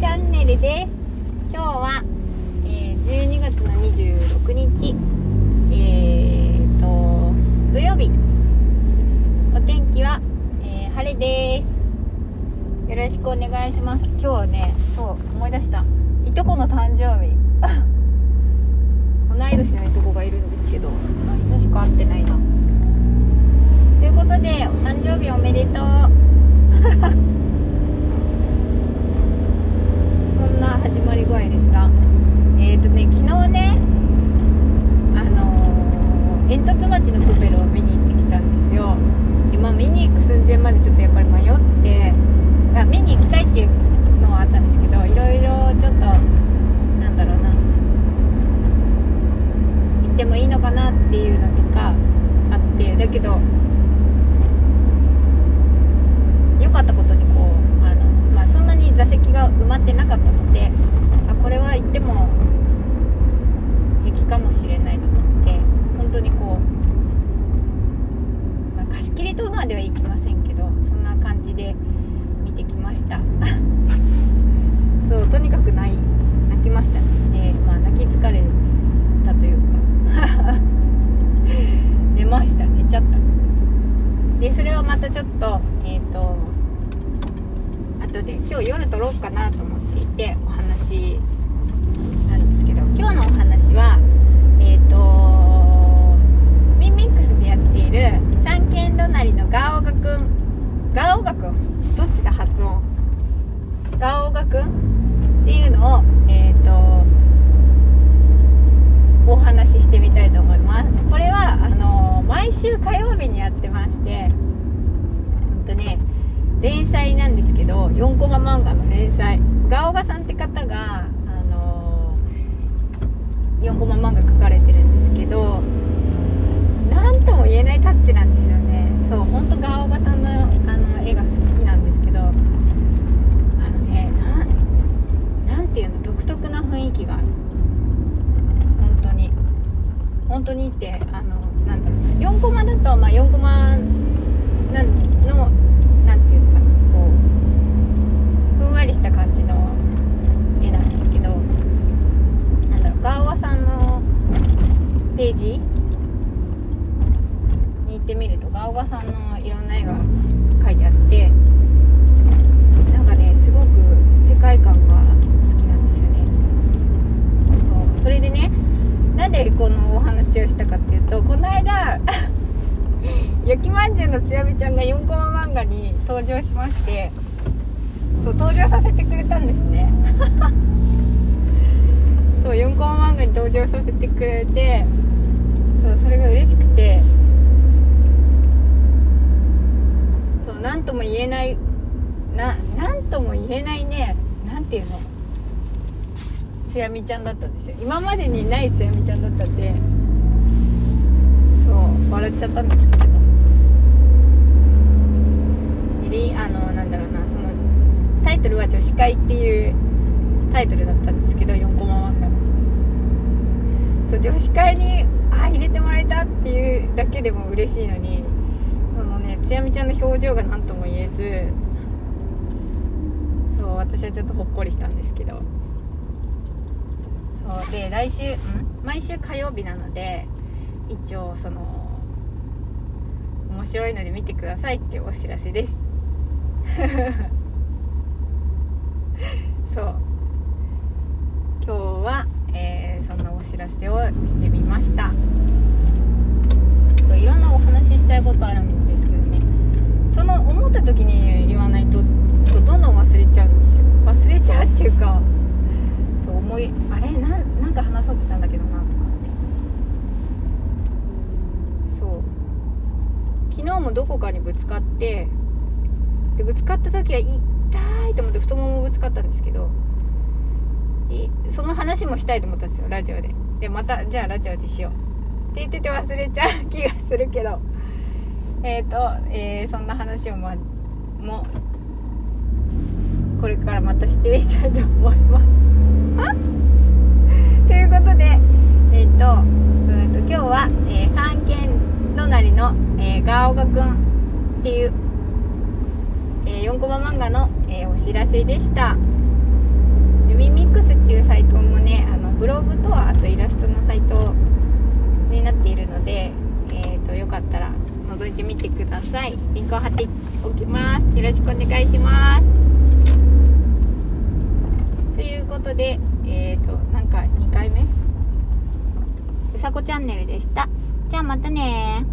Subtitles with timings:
[0.00, 0.92] チャンネルです
[1.52, 2.02] 今日は、
[2.66, 4.94] えー、12月の26日
[5.72, 7.32] えー、と
[7.72, 8.10] 土曜日。
[9.54, 10.20] お天気は、
[10.64, 12.90] えー、晴れです。
[12.90, 14.04] よろしくお願いします。
[14.04, 15.84] 今日はねそう思い出した。
[16.26, 17.30] いとこの誕生日。
[19.38, 20.88] 同い年のいとこがいるんですけど、
[21.24, 22.36] ま、久しく会ってないな。
[24.00, 25.84] ということでお誕生日おめでとう
[30.64, 31.90] な始まり具合ですが
[32.58, 33.78] えっ、ー、とね昨日ね
[35.14, 38.96] あのー、煙突町のプペルを見に行ってきたんですよ
[39.52, 42.12] で、まあ、見に行く寸前までちょっとやっぱり迷って
[42.76, 43.68] あ見に行きたいっていう
[44.22, 47.50] のはあったんですけどいろいろちょっとなんだろうな
[50.02, 51.92] 行ってもいいのかなっていうのとか
[52.52, 53.40] あってだけど
[56.60, 57.50] 良かったことにこ
[57.82, 60.70] うあの、まあ、そんなに座席が埋まってなかったので
[61.28, 62.28] あこれは行っても
[64.04, 65.58] 平気かもしれないと思って
[65.98, 66.60] 本当にこ
[68.72, 71.74] う、まあ、貸し切りとまでは行きませんけどそんな感じで
[72.44, 73.20] 見てきました。
[75.10, 75.98] そうとにかく泣
[76.50, 77.52] 泣きましたね。
[77.52, 78.42] で、まあ、泣き疲れ
[79.26, 79.74] たというか
[82.14, 83.18] 寝ました寝ちゃった
[84.40, 86.36] でそれはまたちょっとえっ、ー、と
[88.00, 91.18] 後で今日夜撮ろうかなと思っていてお話
[92.30, 93.98] なんですけど今日のお話は
[94.60, 96.16] えっ、ー、と
[96.78, 102.80] ミンミックスでやっている三軒隣のガオガくんガオガくんどっちだ発音？
[103.98, 105.42] ガオガくん？
[105.42, 107.04] っていうのをえっ、ー、と
[109.32, 110.88] お話ししてみたいと思います。
[111.10, 114.34] これはあの毎週火曜日にやってましてう
[115.62, 115.98] んとね
[116.64, 119.38] 連載なんですけど4コマ漫画の連載。
[119.68, 125.60] ガオガさんって方が、あのー、4コマ漫画描かれてるんですけど
[126.88, 128.90] 何とも言えないタッチなんですよね。
[129.10, 131.30] そう本当ガオガさんのあの絵が好き
[131.66, 132.32] なんですけどあの
[133.80, 134.10] ね
[135.46, 137.24] 何ていうの独特な雰囲気がある。
[138.80, 139.30] 本当に。
[140.30, 141.36] 本当にってあの
[141.66, 142.36] なんだろう。
[142.36, 143.76] 4コマだと、まあ、4コマ
[145.26, 145.50] の
[148.84, 149.54] わりした感じの
[150.62, 151.30] 絵なんですけど
[152.68, 154.02] なんだろうガオワさんの
[155.24, 155.60] ページに
[157.94, 161.30] 行ってみるとガオワさんのいろんな絵が描いてあって
[162.92, 163.66] なんかねすごく
[164.28, 166.26] 世界観が好きなんですよね。
[167.96, 168.50] そうそれでね
[169.16, 171.98] なんでこのお話をしたかっていうとこの間
[173.48, 177.10] 焼きまんじゅうのつやみちゃんが4コマ漫画に登場しまして
[178.22, 179.90] そう登場させてくれたんですね。
[182.44, 184.84] そう4コマ漫画に登場させてくれて
[185.82, 187.02] そうそれが嬉しくて。
[190.46, 191.56] そう何とも言えない
[192.36, 194.14] な何とも言えないね
[194.46, 195.00] 何ていうの？
[196.70, 197.76] つやみちゃんだったんですよ。
[197.80, 199.74] 今までにないつやみちゃんだったんで。
[201.66, 203.04] そう笑っちゃったんですけど。
[206.36, 207.48] あのなんだろうなその
[208.24, 209.74] タイトルは「女子会」っていう
[210.52, 212.13] タイトルだったんですけど4コマ漫画。
[214.14, 218.22] そう女子会にあ入れてもらえたっていうだけでも嬉しいのに
[218.96, 221.52] そのねつやみちゃんの表情が何とも言え
[223.56, 225.42] ずそう私はちょっとほっこりしたんですけど。
[227.46, 228.36] そうで来週ん？
[228.84, 230.26] 毎週火曜日なので
[230.88, 231.90] 一応その
[233.50, 235.78] 面白いので見てくださいっていうお知らせです
[239.74, 239.96] そう
[241.66, 245.12] 今日は、えー、そんなお知らせをしてみました。
[247.08, 249.40] そういろんなお話ししたいことあるんですけどね。
[250.14, 253.84] その思った時に言わないとどんどん忘れちゃうんですよ。
[254.06, 255.20] 忘れちゃうっていうか
[256.24, 257.10] そう思いあれ？
[257.12, 258.78] ななんか話そうとしたんだけどな。
[258.78, 258.86] とかっ
[261.96, 262.22] てそう。
[263.54, 265.28] 昨日もどこかにぶつかって
[266.36, 267.28] でぶつかった時は痛
[268.08, 269.68] いと思って太ももぶつかったんですけど
[271.50, 273.30] その話もしたいと思ったんですよラジオで。
[273.60, 275.52] でまたじゃあラジオでしよう。
[275.52, 277.60] って言ってて忘れちゃう気がするけど。
[278.62, 278.96] えっ、ー、と、
[279.30, 280.54] えー、そんな話をま
[281.20, 281.46] も
[283.40, 285.46] これからまたしてみたいと思います。
[287.68, 288.38] ということで
[288.92, 291.68] えっ、ー、とうんと今日は、えー、三軒
[292.16, 294.92] 隣の、えー、ガオガくんっていう
[296.46, 298.94] えー、4コマ漫画の、えー、お知らせでした
[300.34, 304.34] ミミックスっていうサイトもねあのブログとあとイラストのサイト
[305.30, 306.32] になっているので、
[306.70, 307.72] えーと、よかったら
[308.10, 309.36] 覗いてみてください。
[309.54, 310.06] リンクを貼って
[310.44, 311.16] おきます。
[311.16, 312.44] よろしくお願いします。
[315.16, 317.82] ということでえっ、ー、となんか2回目？
[317.82, 320.68] うさこチャンネルでした。
[321.10, 322.06] じゃあまたね